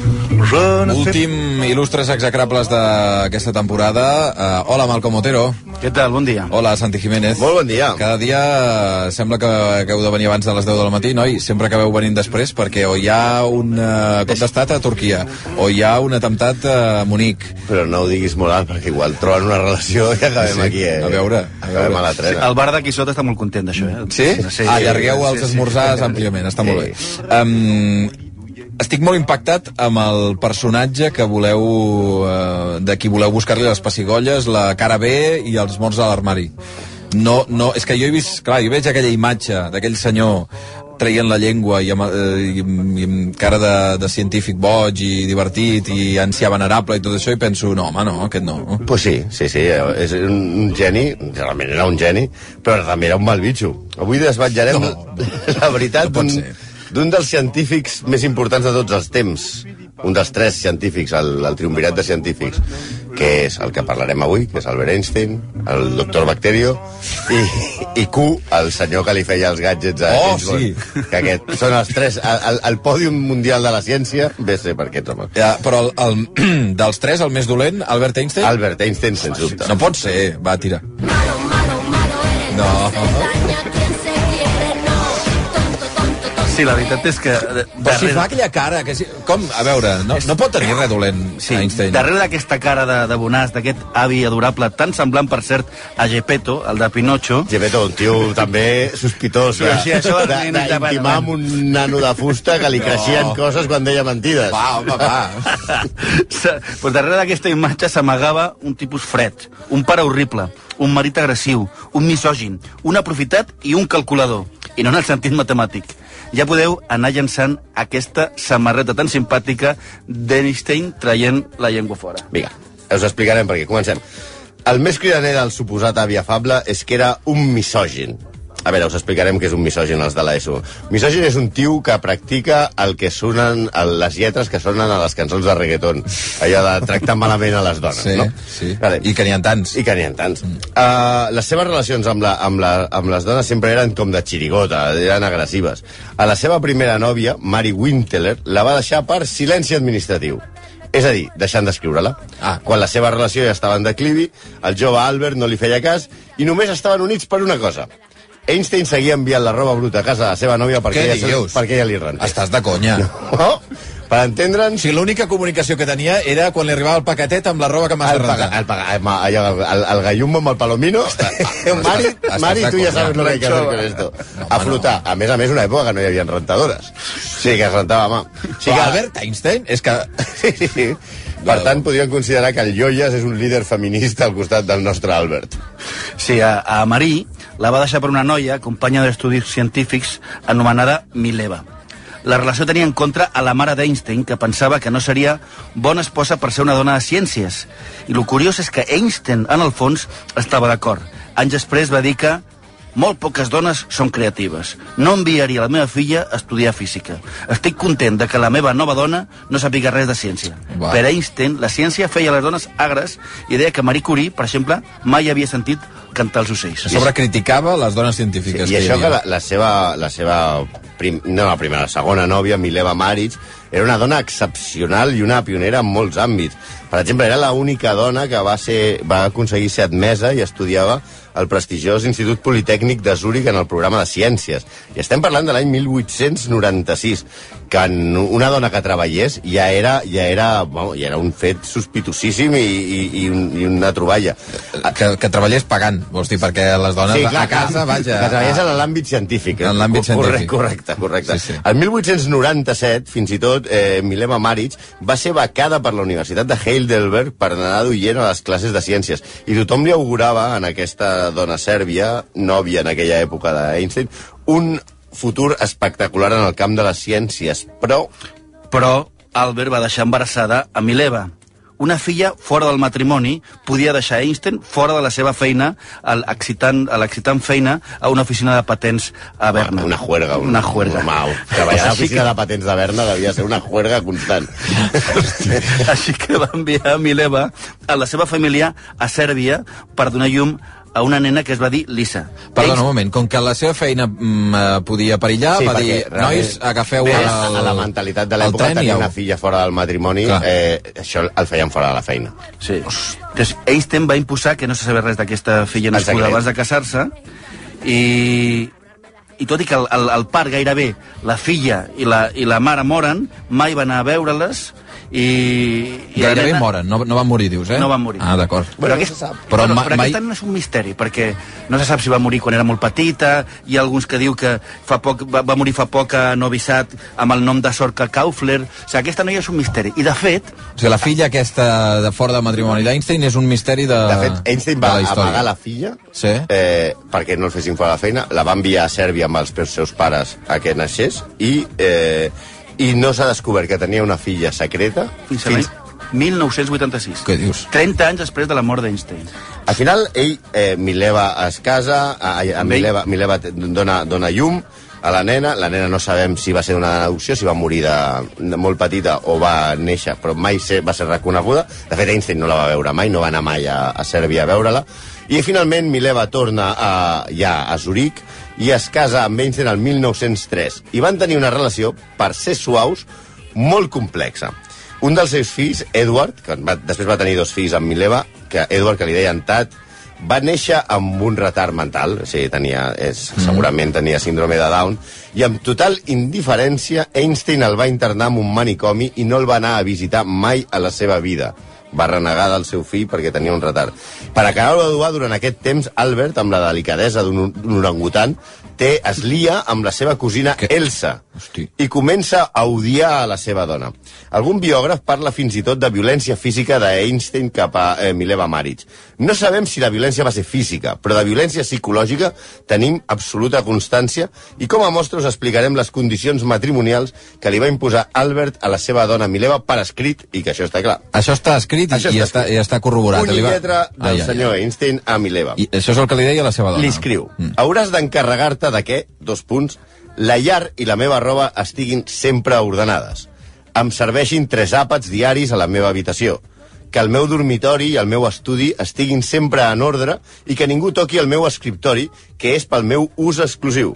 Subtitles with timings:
[0.00, 0.60] Je
[1.00, 4.04] Últim il·lustres execrables d'aquesta temporada.
[4.32, 5.50] Uh, hola, Malcom Otero.
[5.80, 6.10] Què tal?
[6.12, 6.46] Bon dia.
[6.50, 7.38] Hola, Santi Jiménez.
[7.40, 7.90] Molt bon dia.
[7.98, 9.50] Cada dia eh, sembla que,
[9.88, 11.38] que heu de venir abans de les 10 del matí, noi?
[11.40, 15.22] Sempre acabeu venint després, perquè o hi ha un uh, cop d'estat a Turquia,
[15.56, 17.46] o hi ha un atemptat a Munic.
[17.68, 20.84] Però no ho diguis molt alt, perquè igual troben una relació i acabem Sí, aquí,
[20.84, 20.98] eh?
[21.04, 22.00] a veure, a Acabem veure.
[22.02, 22.48] a la trena.
[22.50, 24.08] El bar d'aquí sota està molt content d'això, eh?
[24.12, 24.66] Sí?
[24.68, 26.92] Allargueu els esmorzars àmpliament, està molt bé.
[27.30, 28.29] Um,
[28.80, 31.64] estic molt impactat amb el personatge que voleu
[32.24, 35.10] uh, de qui voleu buscar-li les pessigolles, la cara B
[35.46, 36.50] i els morts a l'armari.
[37.14, 40.46] No, no, és que jo he vist, clar, jo veig aquella imatge d'aquell senyor
[41.00, 43.72] traient la llengua i amb, eh, i, i amb cara de,
[44.02, 48.04] de científic boig i divertit i ancià venerable i tot això i penso, no, home,
[48.06, 48.58] no, aquest no.
[48.86, 49.64] Pues sí, sí, sí,
[50.04, 51.06] és un, un geni,
[51.36, 52.26] realment era un geni,
[52.62, 53.72] però també era un mal bitxo.
[54.00, 54.92] Avui desvetllarem No,
[55.56, 56.68] la veritat no d'un.
[56.94, 59.44] D'un dels científics més importants de tots els temps,
[60.00, 62.56] un dels tres científics, el, el triumvirat de científics,
[63.18, 65.34] que és el que parlarem avui, que és Albert Einstein,
[65.68, 66.72] el doctor Bacterio,
[67.36, 67.40] i,
[68.00, 68.24] i Q,
[68.56, 70.60] el senyor que li feia els gadgets a Oh, James Bond.
[70.64, 71.04] sí.
[71.10, 74.72] Que aquest, són els tres, el, el, el pòdium mundial de la ciència, ve ser
[74.78, 75.34] per aquests homes.
[75.36, 76.24] Ja, però el, el,
[76.80, 78.48] dels tres, el més dolent, Albert Einstein?
[78.48, 79.68] Albert Einstein, sens dubte.
[79.68, 80.80] No pot ser, va, tira.
[82.56, 82.72] No.
[86.60, 87.32] Sí, la veritat és que...
[87.32, 89.06] eh, Però si fa aquella cara, que si...
[89.24, 91.92] com, a veure, no, no pot tenir res dolent, Sí, Einstein.
[91.94, 96.58] darrere d'aquesta cara de, de bonàs, d'aquest avi adorable, tan semblant, per cert, a Gepetto,
[96.68, 101.16] el de Pinocho, Gepeto, un tio també sospitós Sí, sí, això de- de- de- d'intimar
[101.22, 104.52] amb un nano de fusta que li creixien coses quan deia mentides.
[104.52, 105.30] Va, home, va.
[106.82, 112.06] pues darrere d'aquesta imatge s'amagava un tipus fred, un pare horrible, un marit agressiu, un
[112.06, 114.44] misògin, un aprofitat i un calculador,
[114.76, 115.84] i no en el sentit matemàtic.
[116.30, 119.74] Ja podeu anar llançant aquesta samarreta tan simpàtica
[120.06, 122.22] d'Einstein traient la llengua fora.
[122.30, 122.52] Vinga,
[122.86, 123.66] us explicarem per què.
[123.66, 123.98] Comencem.
[124.70, 128.14] El més cridaner del suposat avi afable és que era un misògin.
[128.64, 130.58] A veure, us explicarem què és un misògin, els de l'ESO.
[130.92, 135.14] Misògin és un tio que practica el que sonen, les lletres que sonen a les
[135.16, 136.02] cançons de reggaeton.
[136.44, 138.26] Allò de tractar malament a les dones, Sí, no?
[138.46, 138.74] sí.
[138.80, 139.00] Vale.
[139.02, 139.76] I que n'hi ha tants.
[139.80, 140.44] I que n'hi ha tants.
[140.44, 140.60] Mm.
[140.74, 144.20] Uh, les seves relacions amb, la, amb, la, amb les dones sempre eren com de
[144.22, 145.84] xirigota, eren agressives.
[146.20, 150.36] A la seva primera nòvia, Mary Winteler, la va deixar per silenci administratiu.
[150.92, 152.16] És a dir, deixant d'escriure-la.
[152.42, 152.56] Ah.
[152.64, 154.24] Quan la seva relació ja estava en declivi,
[154.66, 157.86] el jove Albert no li feia cas i només estaven units per una cosa.
[158.48, 161.26] Einstein seguia enviant la roba bruta a casa de la seva nòvia perquè, Què ella,
[161.28, 161.52] dius?
[161.54, 162.30] perquè ella li rentés.
[162.30, 162.98] Estàs de conya.
[162.98, 163.54] No?
[164.10, 167.68] Per entendre'ns, sigui, l'única comunicació que tenia era quan li arribava el paquetet amb la
[167.70, 168.58] roba que m'has de el, paga, rentar.
[168.58, 171.04] el, paga, el, allò, el, el gallumbo amb el palomino.
[171.84, 174.12] Mari, estàs Mari, de tu ja sabes lo que hay que hacer con esto.
[174.48, 174.96] A flotar.
[175.04, 176.90] A més a més, una època que no hi havia rentadores.
[177.14, 178.20] Sí, que es rentava a mà.
[178.58, 179.94] Sí, que Albert Einstein és que...
[180.40, 180.88] Sí, sí, sí.
[181.46, 185.14] Per tant, podríem considerar que el Joyas és un líder feminista al costat del nostre
[185.14, 185.54] Albert.
[186.18, 187.28] Sí, a, a Marí
[187.60, 191.60] la va deixar per una noia, companya d'estudis científics, anomenada Mileva.
[192.24, 195.38] La relació tenia en contra a la mare d'Einstein, que pensava que no seria
[195.74, 197.66] bona esposa per ser una dona de ciències.
[198.08, 201.04] I el curiós és que Einstein, en el fons, estava d'acord.
[201.36, 202.40] Anys després va dir que
[202.94, 204.74] molt poques dones són creatives.
[204.96, 207.20] No enviaria la meva filla a estudiar física.
[207.48, 210.56] Estic content de que la meva nova dona no sàpiga res de ciència.
[210.80, 210.90] Va.
[210.90, 213.18] Per Einstein, la ciència feia les dones agres
[213.48, 215.78] i deia que Marie Curie, per exemple, mai havia sentit
[216.16, 216.86] cantar els ocells.
[216.86, 218.68] A sobre criticava les dones científiques.
[218.68, 219.20] I que això que havia.
[219.20, 220.36] la, la seva, la seva
[220.98, 223.38] prim, no la primera, la segona nòvia, Mileva Maric,
[223.70, 226.56] era una dona excepcional i una pionera en molts àmbits.
[226.90, 231.00] Per exemple, era l'única dona que va, ser, va aconseguir ser admesa i estudiava
[231.38, 234.64] al prestigiós Institut Politècnic de Zúrich en el programa de Ciències.
[234.96, 237.22] I estem parlant de l'any 1896,
[237.70, 242.56] que una dona que treballés ja era, ja era, bueno, ja era un fet sospitosíssim
[242.58, 244.34] i, i, i, un, i una troballa.
[244.98, 248.18] Que, que treballés pagant, vols dir, perquè les dones a casa, vaja...
[248.24, 249.60] Que treballés en l'àmbit científic.
[249.62, 249.70] eh?
[249.70, 250.50] En l'àmbit Correcte, científic.
[250.50, 251.38] Correcte, correcte.
[251.38, 251.60] Sí, sí.
[251.62, 256.56] El 1897, fins i tot, eh, Mileva Maric va ser becada per la Universitat de
[256.56, 259.24] Heidelberg per anar d'oient a les classes de ciències.
[259.46, 264.08] I tothom li augurava en aquesta dona sèrbia, nòvia en aquella època d'Einstein,
[264.46, 264.78] un
[265.12, 267.66] futur espectacular en el camp de les ciències.
[267.82, 268.06] Però
[268.70, 271.28] Però Albert va deixar embarassada a Mileva.
[271.80, 275.70] Una filla fora del matrimoni podia deixar Einstein fora de la seva feina,
[276.04, 279.86] a l'excitant, feina a una oficina de patents a Berna.
[279.88, 280.36] una juerga.
[280.36, 281.00] Un, Una juerga.
[281.02, 284.44] Mau, treballar a l'oficina de patents de Berna devia ser una juerga constant.
[285.88, 287.46] Així que va enviar Mileva
[287.88, 289.62] a la seva família a Sèrbia
[289.96, 290.58] per donar llum
[290.92, 292.24] a una nena que es va dir Lisa.
[292.54, 295.84] Perdona un moment, com que la seva feina mm, eh, podia perillar, Sí, va perquè
[295.86, 297.28] dir, realment- nois, agafeu Bé, el,
[297.60, 300.40] a la mentalitat de l'època tenir una filla fora del matrimoni, Clar.
[300.44, 302.34] eh, això el feien fora de la feina.
[302.58, 302.80] Sí.
[302.80, 306.54] Llavors, Einstein va imposar que no se sabia res d'aquesta filla En nascuda abans de
[306.54, 307.06] casar-se
[307.84, 308.68] i,
[309.38, 310.90] i tot i que el, el, el part gairebé
[311.24, 314.66] la filla i la, i la mare moren, mai van anar a veure-les
[315.10, 315.24] i,
[316.14, 317.78] i Gairebé nena- moren, no, no van morir, dius, eh?
[317.82, 318.20] No van morir.
[318.22, 318.66] Ah, d'acord.
[318.78, 319.16] Però, aquest.
[319.20, 321.34] Però però, ma- però mai- aquesta nena és un misteri, perquè
[321.68, 324.34] no se sap si va morir quan era molt petita, hi ha alguns que diu
[324.38, 327.72] que fa poc, va, va morir fa poc a Novi Sad amb el nom de
[327.72, 328.60] Sorca Kaufler.
[328.62, 329.92] O sigui, aquesta noia és un misteri.
[329.96, 333.46] I, de fet, O sigui, la filla aquesta de fora de matrimoni d'Einstein és un
[333.50, 336.28] misteri de, De fet, Einstein va la amagar la filla Sí.
[336.48, 339.36] eh, perquè no el fessin fora de la feina, la va enviar a Sèrbia amb
[339.42, 342.30] els seus pares a que naixés i, eh,
[342.80, 345.68] i no s'ha descobert que tenia una filla secreta fins l'any
[346.10, 347.22] 1986.
[347.26, 347.64] Què dius?
[347.70, 349.28] 30 anys després de la mort d'Einstein.
[349.70, 352.64] Al final, ell, eh, Mileva es casa, a, a?
[352.66, 354.58] Mileva, Mileva dona, dona llum
[355.02, 357.84] a la nena, la nena no sabem si va ser una adopció, si va morir
[357.86, 357.94] de,
[358.40, 361.64] de molt petita o va néixer, però mai ser, va ser reconeguda.
[361.88, 364.44] De fet, Einstein no la va veure mai, no va anar mai a, a Sèrbia
[364.44, 364.84] a veure-la.
[365.30, 366.92] I finalment Mileva torna a,
[367.30, 368.20] ja a Zurich
[368.60, 370.82] i es casa amb Einstein el 1903.
[370.92, 373.06] I van tenir una relació, per ser suaus,
[373.56, 374.52] molt complexa.
[375.00, 378.66] Un dels seus fills, Edward, que va, després va tenir dos fills amb Mileva, que
[378.68, 379.72] Edward, que li deien Tat,
[380.28, 383.46] va néixer amb un retard mental, o sigui, tenia, és, mm.
[383.46, 384.98] segurament tenia síndrome de Down,
[385.40, 389.56] i amb total indiferència Einstein el va internar en un manicomi i no el va
[389.56, 391.54] anar a visitar mai a la seva vida.
[391.96, 393.94] Va renegar del seu fill perquè tenia un retard.
[394.34, 398.36] Per acabar-ho d'eduar, durant aquest temps, Albert, amb la delicadesa d'un orangutan,
[398.80, 401.66] té, es lia amb la seva cosina Que- Elsa Hosti.
[401.78, 403.92] i comença a odiar a la seva dona.
[404.30, 408.86] Algun biògraf parla fins i tot de violència física d'Einstein cap a eh, Mileva Maric.
[409.20, 412.32] No sabem si la violència va ser física, però de violència psicològica
[412.66, 417.68] tenim absoluta constància i com a mostra us explicarem les condicions matrimonials que li va
[417.68, 421.00] imposar Albert a la seva dona Mileva per escrit i que això està clar.
[421.12, 423.28] Això està escrit i, Això i, està està, i està corroborat.
[423.30, 424.62] I va- lletra del Ai, ai, senyor ai.
[424.64, 425.54] Einstein a Mileva.
[425.60, 426.82] I això és el que li deia la seva dona.
[426.82, 427.52] Li escriu, Mm.
[427.60, 429.78] hauràs d'encarregar-te de que, dos punts,
[430.16, 433.28] la llar i la meva roba estiguin sempre ordenades.
[433.74, 436.40] Em serveixin tres àpats diaris a la meva habitació.
[436.90, 440.90] Que el meu dormitori i el meu estudi estiguin sempre en ordre i que ningú
[440.92, 443.94] toqui el meu escriptori, que és pel meu ús exclusiu.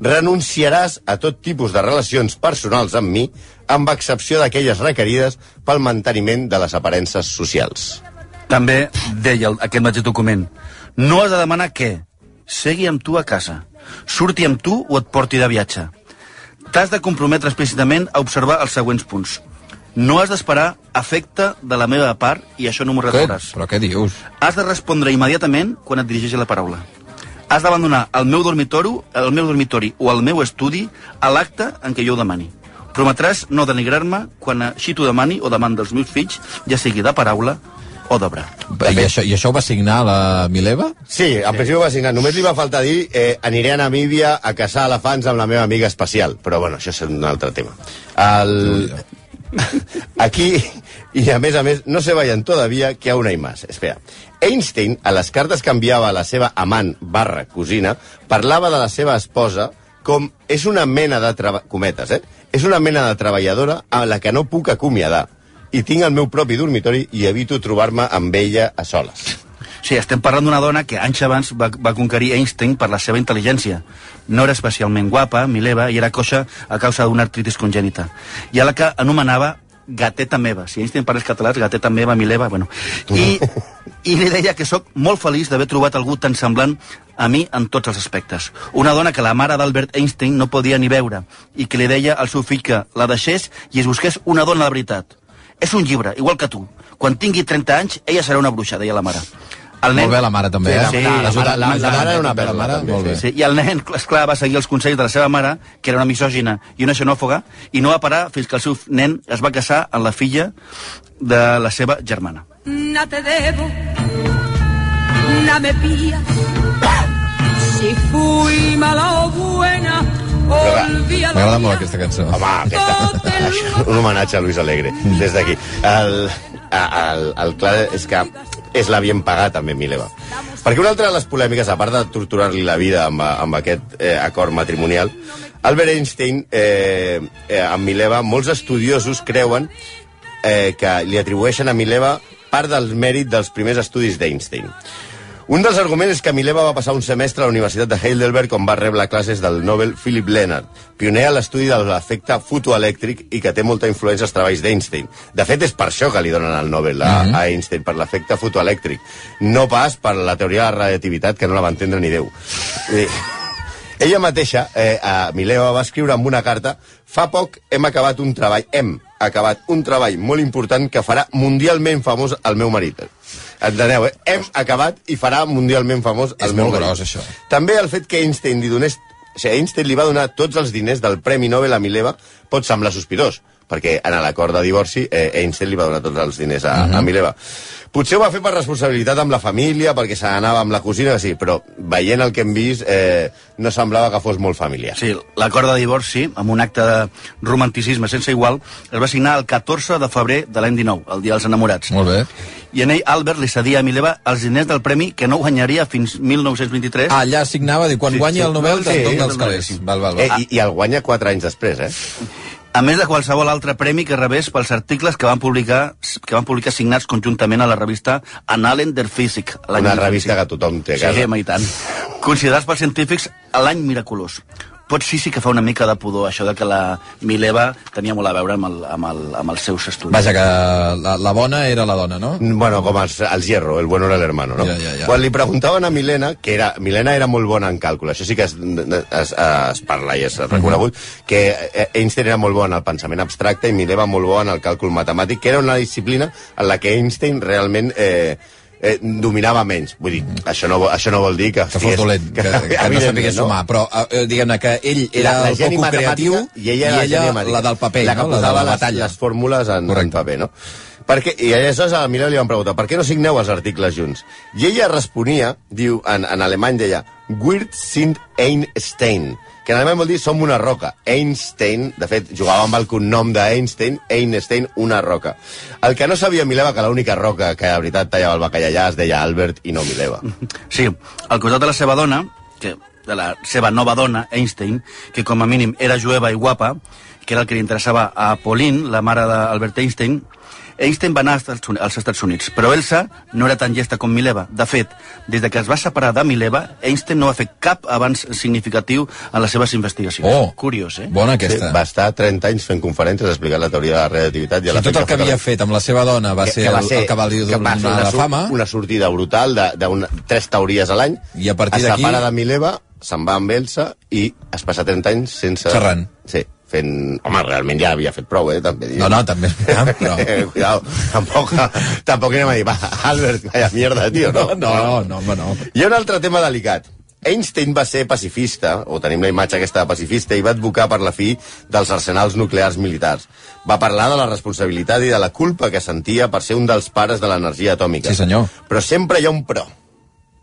[0.00, 3.26] Renunciaràs a tot tipus de relacions personals amb mi,
[3.68, 8.00] amb excepció d'aquelles requerides pel manteniment de les aparences socials.
[8.48, 8.88] També
[9.22, 10.48] deia aquest mateix document
[10.96, 12.02] no has de demanar què?
[12.44, 13.62] Segui amb tu a casa.
[14.06, 15.88] Surti amb tu o et porti de viatge.
[16.70, 19.40] T'has de comprometre explícitament a observar els següents punts.
[19.96, 23.50] No has d'esperar afecte de la meva part i això no m'ho retrauràs.
[23.56, 24.14] Però què dius?
[24.38, 26.78] Has de respondre immediatament quan et dirigeixi la paraula.
[27.50, 30.84] Has d'abandonar el meu dormitori, el meu dormitori o el meu estudi
[31.18, 32.46] a l'acte en què jo ho demani.
[32.94, 36.38] Prometràs no denigrar-me quan així t'ho demani o demani dels meus fills,
[36.70, 37.58] ja sigui de paraula
[38.10, 38.44] o d'obra.
[38.90, 40.18] I això, I això ho va signar la
[40.50, 40.90] Mileva?
[41.06, 42.12] Sí, al principi ho va signar.
[42.16, 45.62] Només li va faltar dir eh, aniré a Namíbia a caçar elefants amb la meva
[45.62, 46.36] amiga especial.
[46.42, 47.76] Però bueno, això és un altre tema.
[48.18, 48.90] El...
[50.18, 50.62] Aquí,
[51.12, 53.64] y a més a més, no se vayan todavía, que aún hay más.
[53.64, 53.98] Espera.
[54.40, 57.96] Einstein, a les cartes que enviava a la seva amant barra cosina,
[58.28, 59.70] parlava de la seva esposa
[60.02, 61.34] com és una mena de...
[61.68, 62.22] Cometes, eh?
[62.52, 65.28] És una mena de treballadora a la que no puc acomiadar.
[65.72, 69.38] I tinc el meu propi dormitori i evito trobar-me amb ella a soles.
[69.80, 73.18] Sí, estem parlant d'una dona que anys abans va, va conquerir Einstein per la seva
[73.20, 73.80] intel·ligència.
[74.28, 78.08] No era especialment guapa, Mileva, i era coixa a causa d'una artritis congènita.
[78.52, 79.56] I a la que anomenava
[79.90, 80.66] gateta meva.
[80.68, 82.68] Si Einstein parles català, és gateta meva, Mileva, bueno.
[83.10, 83.38] I,
[84.04, 86.76] i li deia que sóc molt feliç d'haver trobat algú tan semblant
[87.16, 88.50] a mi en tots els aspectes.
[88.72, 91.24] Una dona que la mare d'Albert Einstein no podia ni veure
[91.56, 94.66] i que li deia al seu fill que la deixés i es busqués una dona
[94.68, 95.19] de veritat.
[95.60, 96.66] És un llibre, igual que tu.
[96.98, 99.18] Quan tingui 30 anys, ella serà una bruixa, deia la mare.
[99.82, 100.86] El Molt bé, la mare també, eh?
[100.90, 103.14] Sí, la mare- Ajuda- la- la mare era una la perla, mare, també, molt bé.
[103.16, 105.96] Sí, I el nen, esclar, va seguir els consells de la seva mare, que era
[105.98, 109.40] una misògina i una xenòfoga, i no va parar fins que el seu nen es
[109.42, 110.52] va casar amb la filla
[111.18, 112.44] de la seva germana.
[112.66, 113.70] Nada te debo,
[115.46, 116.20] nada me pías.
[117.78, 119.99] Si fui mala o buena.
[120.50, 122.26] M'agrada molt aquesta cançó.
[122.26, 125.56] Home, aquesta, això, un homenatge a Luis Alegre, des d'aquí.
[125.86, 126.16] El,
[126.70, 128.24] el, el clar és que
[128.76, 130.08] és la bien pagat, també, Mileva.
[130.64, 133.96] Perquè una altra de les polèmiques, a part de torturar-li la vida amb, amb aquest
[133.98, 135.10] eh, acord matrimonial,
[135.62, 139.68] Albert Einstein, eh, eh, amb Mileva, molts estudiosos creuen
[140.42, 142.18] eh, que li atribueixen a Mileva
[142.50, 144.70] part del mèrit dels primers estudis d'Einstein.
[145.50, 148.52] Un dels arguments és que Mileva va passar un semestre a la Universitat de Heidelberg
[148.54, 153.40] on va rebre classes del Nobel Philip Leonard, pioner a l'estudi de l'efecte fotoelèctric i
[153.42, 155.10] que té molta influència als treballs d'Einstein.
[155.34, 158.38] De fet, és per això que li donen el Nobel a, a Einstein, per l'efecte
[158.38, 159.02] fotoelèctric,
[159.50, 162.30] no pas per la teoria de la relativitat, que no la va entendre ni Déu.
[162.94, 163.08] Eh,
[164.06, 166.78] ella mateixa, eh, a Mileva, va escriure amb una carta
[167.10, 172.04] Fa poc hem acabat un treball, hem acabat un treball molt important que farà mundialment
[172.06, 173.02] famós el meu marit.
[173.60, 174.12] Enteneu, eh?
[174.26, 176.86] Hem acabat i farà mundialment famós el És meu molt marit.
[176.88, 177.20] gros, això.
[177.52, 178.96] També el fet que Einstein li donés...
[179.34, 182.16] O sigui, Einstein li va donar tots els diners del Premi Nobel a Mileva
[182.50, 186.38] pot semblar sospitós, perquè en l'acord de divorci eh, Einstein li va donar tots els
[186.42, 186.94] diners a, Mhm.
[186.96, 187.34] a Mileva.
[187.90, 191.18] Potser ho va fer per responsabilitat amb la família, perquè se n'anava amb la cosina,
[191.18, 194.96] sí, però veient el que hem vist, eh, no semblava que fos molt familiar.
[194.96, 197.08] Sí, l'acord de divorci, amb un acte de
[197.42, 198.60] romanticisme sense igual,
[198.92, 201.90] es va signar el 14 de febrer de l'any 19, el dia dels enamorats.
[201.90, 202.20] Molt bé.
[202.72, 205.84] I en ell, Albert li cedia a Mileva els diners del premi que no guanyaria
[205.86, 207.10] fins 1923.
[207.10, 208.46] Ah, allà signava, diu, quan Sí, guanyi sí.
[208.46, 209.38] el Nobel, Sí, te'n torna els sí.
[209.40, 209.72] calés.
[209.82, 210.24] Val, val, val.
[210.24, 211.90] Eh, i, I el guanya 4 anys després, eh?
[212.70, 216.46] A més de qualsevol altre premi que rebés pels articles que van publicar que van
[216.46, 219.56] publicar signats conjuntament a la revista Annalen der Physik.
[219.66, 220.04] Una 1925.
[220.06, 221.36] revista que tothom té a Sí, casa.
[221.36, 221.66] i tant.
[222.22, 223.26] Considerats pels científics
[223.58, 224.38] l'any miraculós.
[224.90, 228.14] Pot sí, sí que fa una mica de pudor això de que la Mileva tenia
[228.18, 230.16] molt a veure amb, el, amb, el, amb els seus estudis.
[230.16, 230.46] Vaja, que
[231.04, 232.32] la, la bona era la dona, no?
[232.40, 234.66] Bueno, com els, els hierro, el bueno era l'hermano, no?
[234.66, 235.06] Ja, ja, ja.
[235.06, 238.34] Quan li preguntaven a Milena, que era, Milena era molt bona en càlcul, això sí
[238.34, 241.44] que es, es, es parla i és reconegut, que
[241.94, 244.90] Einstein era molt bo en el pensament abstracte i Mileva molt bo en el càlcul
[244.94, 248.38] matemàtic, que era una disciplina en la que Einstein realment eh,
[248.80, 249.94] eh, dominava menys.
[250.00, 251.66] Vull dir, això no, això no vol dir que...
[251.70, 255.36] Que fos dolent, que, que no evidentment, sapigués sumar, però eh, diguem-ne que ell era
[255.38, 257.56] la, la el matemàtica creatiu i ella, era la, geni matemàtica.
[257.56, 258.28] la del paper, la que no?
[258.28, 259.02] la de posava la les, batalla.
[259.06, 260.16] les fórmules en, en Correcte.
[260.18, 260.50] paper, no?
[261.06, 263.94] Perquè, I aleshores a la Mirella li van preguntar per què no signeu els articles
[263.96, 264.24] junts?
[264.58, 270.10] I ella responia, diu, en, en alemany deia Wir sind Einstein, que en alemany vol
[270.10, 270.92] dir som una roca.
[271.06, 275.36] Einstein, de fet, jugava amb el cognom d'Einstein, Einstein, una roca.
[275.86, 278.88] El que no sabia Mileva que l'única roca que de veritat tallava el bacallà allà
[278.90, 280.20] es deia Albert i no Mileva.
[280.74, 280.88] Sí,
[281.28, 282.24] al costat de la seva dona,
[282.60, 282.74] que
[283.06, 284.82] de la seva nova dona, Einstein,
[285.14, 286.74] que com a mínim era jueva i guapa,
[287.24, 290.20] que era el que li interessava a Pauline, la mare d'Albert Einstein,
[290.80, 293.98] Einstein va anar als Estats Uni- als Estats Units, però Elsa no era tan llesta
[293.98, 294.46] com Mileva.
[294.50, 294.88] De fet,
[295.28, 299.06] des de que es va separar de Mileva, Einstein no va fer cap avanç significatiu
[299.32, 300.26] en les seves investigacions.
[300.32, 301.08] Oh, Curiós, eh?
[301.10, 301.70] Bona Sí, aquesta.
[301.72, 304.64] va estar 30 anys fent conferències explicant la teoria de la relativitat.
[304.64, 306.74] I a Si tot el que havia fet amb la seva dona va ser, el,
[306.74, 309.70] el que va li que va fer donar una, la fama, una sortida brutal de,
[309.76, 311.18] de una, tres teories a l'any.
[311.36, 314.84] I a partir es d'aquí- separa de Mileva, se'n va amb Elsa i es passa
[314.84, 315.68] 30 anys sense...
[315.70, 316.06] Xerrant.
[316.26, 317.18] Sí, fent...
[317.26, 318.60] Home, realment ja havia fet prou, eh?
[318.64, 319.50] També, No, no, també,
[319.98, 320.14] però...
[320.22, 321.52] Eh, Cuidado, tampoc,
[322.08, 322.76] tampoc anem a dir, va,
[323.10, 324.48] Albert, vaya mierda, tio, no?
[324.54, 325.52] No, no, no, home, no.
[325.74, 326.88] Hi ha un altre tema delicat.
[327.20, 331.02] Einstein va ser pacifista, o tenim la imatge aquesta de pacifista, i va advocar per
[331.04, 331.34] la fi
[331.68, 333.26] dels arsenals nuclears militars.
[333.68, 336.88] Va parlar de la responsabilitat i de la culpa que sentia per ser un dels
[336.88, 338.08] pares de l'energia atòmica.
[338.08, 338.48] Sí, senyor.
[338.70, 339.66] Però sempre hi ha un però.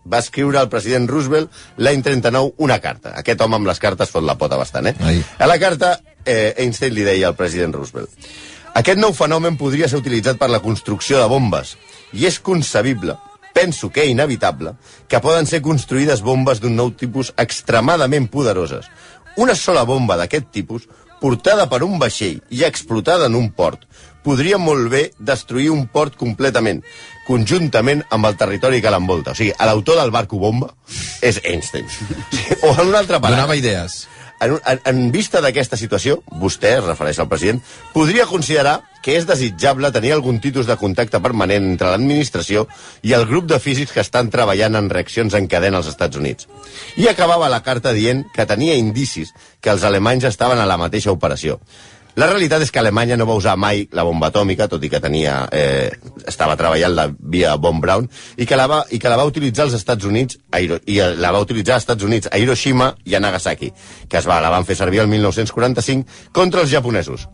[0.07, 3.15] Va escriure al president Roosevelt l'any 39 una carta.
[3.19, 4.95] Aquest home amb les cartes fot la pota bastant, eh?
[5.03, 5.23] Ai.
[5.39, 8.29] A la carta, eh, Einstein li deia al president Roosevelt
[8.77, 11.71] aquest nou fenomen podria ser utilitzat per la construcció de bombes
[12.13, 13.15] i és concebible,
[13.55, 14.75] penso que inevitable,
[15.09, 18.85] que poden ser construïdes bombes d'un nou tipus extremadament poderoses.
[19.41, 20.85] Una sola bomba d'aquest tipus,
[21.17, 23.87] portada per un vaixell i explotada en un port,
[24.27, 26.83] podria molt bé destruir un port completament,
[27.27, 29.31] conjuntament amb el territori que l'envolta.
[29.31, 30.73] O sigui, l'autor del barco bomba
[31.23, 31.87] és Einstein.
[32.63, 33.39] O en una altra parada.
[33.39, 34.05] Donava idees.
[34.39, 37.57] En, en, en vista d'aquesta situació, vostè, es refereix al president,
[37.93, 42.67] podria considerar que és desitjable tenir algun tipus de contacte permanent entre l'administració
[43.07, 46.49] i el grup de físics que estan treballant en reaccions en cadena als Estats Units.
[47.01, 51.15] I acabava la carta dient que tenia indicis que els alemanys estaven a la mateixa
[51.15, 51.57] operació.
[52.17, 54.97] La realitat és que Alemanya no va usar mai la bomba atòmica, tot i que
[54.97, 55.91] tenia, eh,
[56.25, 58.07] estava treballant la via Von Braun,
[58.41, 60.97] i que, la va, i que la va utilitzar als Estats Units, a Hiro, i
[60.97, 63.69] la va utilitzar als Estats Units a Hiroshima i a Nagasaki,
[64.09, 67.27] que es va, la van fer servir el 1945 contra els japonesos.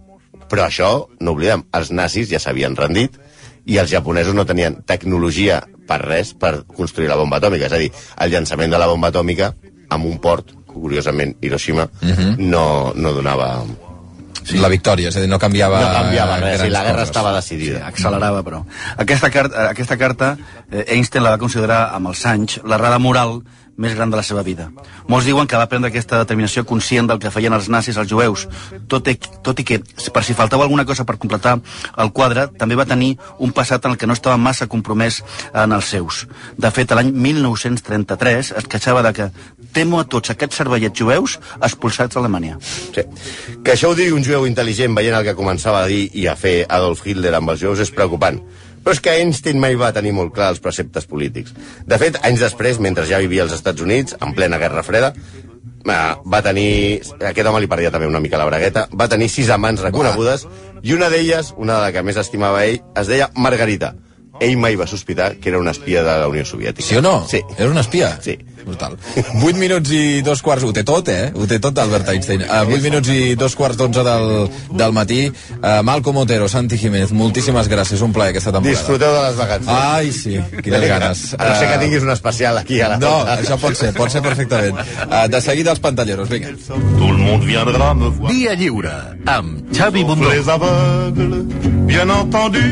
[0.51, 0.89] Però això,
[1.23, 3.15] no oblidem, els nazis ja s'havien rendit
[3.63, 7.71] i els japonesos no tenien tecnologia per res per construir la bomba atòmica.
[7.71, 9.53] És a dir, el llançament de la bomba atòmica
[9.95, 11.87] amb un port, curiosament, Hiroshima,
[12.37, 13.55] no, no donava...
[14.45, 14.57] Sí.
[14.59, 15.79] La victòria, és a dir, no canviava...
[15.81, 17.09] No canviava res, i la guerra coses.
[17.13, 17.85] estava Sí, decidida.
[17.87, 18.63] accelerava, però.
[18.97, 20.35] Aquesta carta, aquesta carta
[20.71, 23.41] eh, Einstein la va considerar amb els anys l'errada moral
[23.77, 24.69] més gran de la seva vida.
[25.09, 28.45] Molts diuen que va prendre aquesta determinació conscient del que feien els nazis als jueus,
[28.89, 29.15] tot i,
[29.45, 29.79] tot i que,
[30.13, 31.57] per si faltava alguna cosa per completar
[31.97, 35.21] el quadre, també va tenir un passat en el que no estava massa compromès
[35.53, 36.23] en els seus.
[36.57, 39.29] De fet, l'any 1933 es queixava de que
[39.73, 42.59] temo a tots aquests cervellets jueus expulsats d'Alemanya.
[42.93, 43.05] Sí.
[43.65, 46.37] Que això ho digui un jueu intel·ligent veient el que començava a dir i a
[46.37, 48.37] fer Adolf Hitler amb els jueus és preocupant.
[48.83, 51.55] Però és que Einstein mai va tenir molt clar els preceptes polítics.
[51.87, 56.13] De fet, anys després, mentre ja vivia als Estats Units, en plena Guerra Freda, eh,
[56.25, 57.01] va tenir...
[57.19, 58.87] Aquest home li perdia també una mica la bragueta.
[58.91, 60.47] Va tenir sis amants reconegudes
[60.83, 63.93] i una d'elles, una de la que més estimava ell, es deia Margarita.
[64.43, 66.87] Ell mai va sospitar que era una espia de la Unió Soviètica.
[66.87, 67.23] Sí o no?
[67.29, 67.41] Sí.
[67.57, 68.17] Era un espia?
[68.21, 68.37] Sí.
[68.63, 68.93] Brutal.
[69.43, 71.33] 8 minuts i dos quarts, ho té tot, eh?
[71.35, 72.45] Ho té tot Albert Einstein.
[72.47, 74.29] Uh, 8 minuts i dos quarts d'onze del,
[74.71, 75.25] del matí.
[75.57, 78.77] Uh, Malcom Otero, Santi Jiménez, moltíssimes gràcies, un plaer aquesta temporada.
[78.79, 79.67] Disfruteu de les vacances.
[79.75, 81.25] Ai, sí, quines ganes.
[81.35, 83.91] A no ser que Uh, tinguis un especial aquí a la No, això pot ser,
[83.97, 84.79] pot ser perfectament.
[84.79, 86.55] Uh, de seguida els pantalleros, vinga.
[86.63, 88.31] Tout le monde viendra me voir.
[88.31, 88.95] Dia lliure
[89.27, 90.29] amb Xavi Bundó.
[90.31, 91.43] Les aveugles,
[91.89, 92.63] bien entendu,